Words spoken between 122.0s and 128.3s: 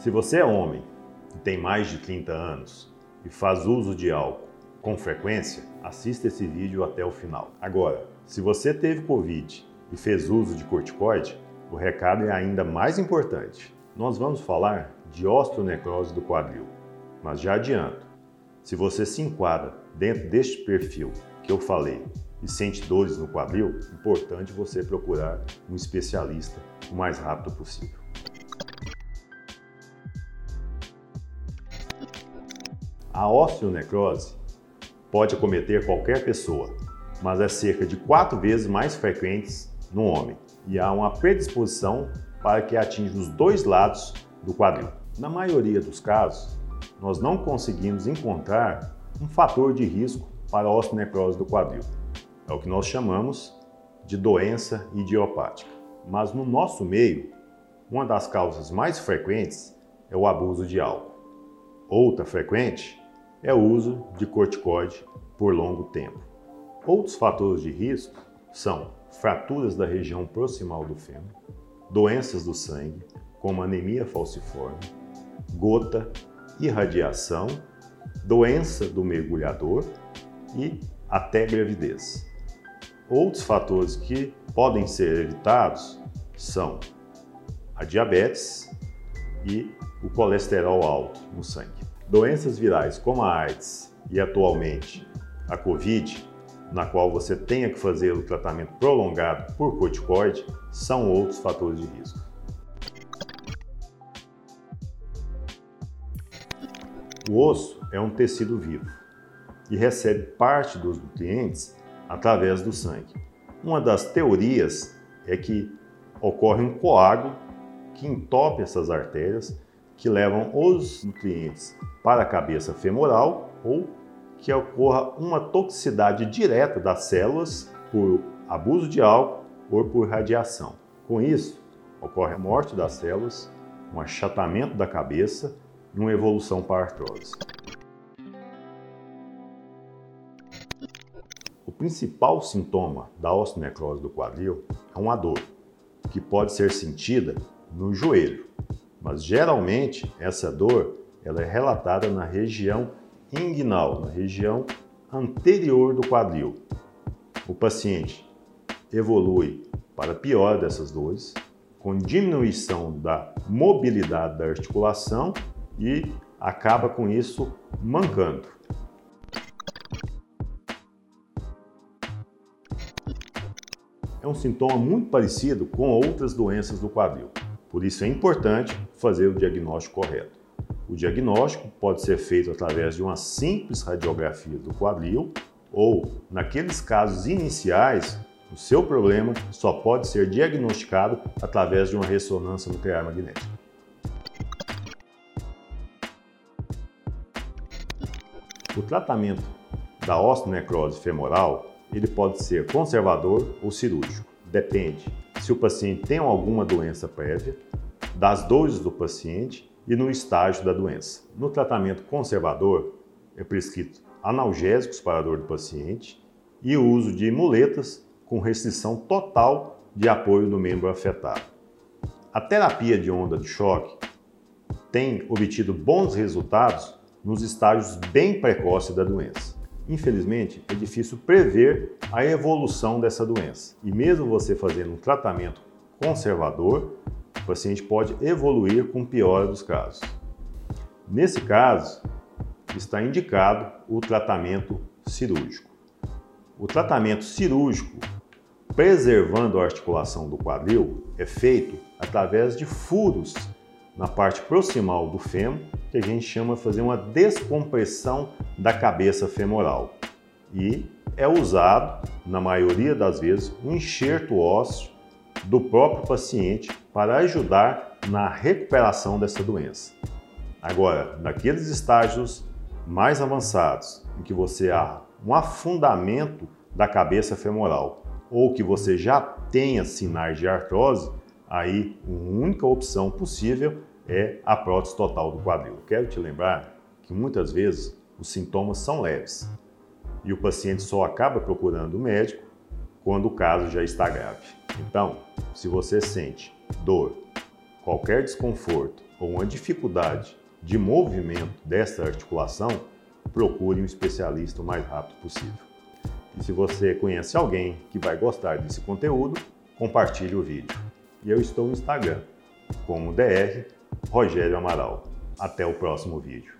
para a cabeça femoral ou que ocorra uma toxicidade direta das células por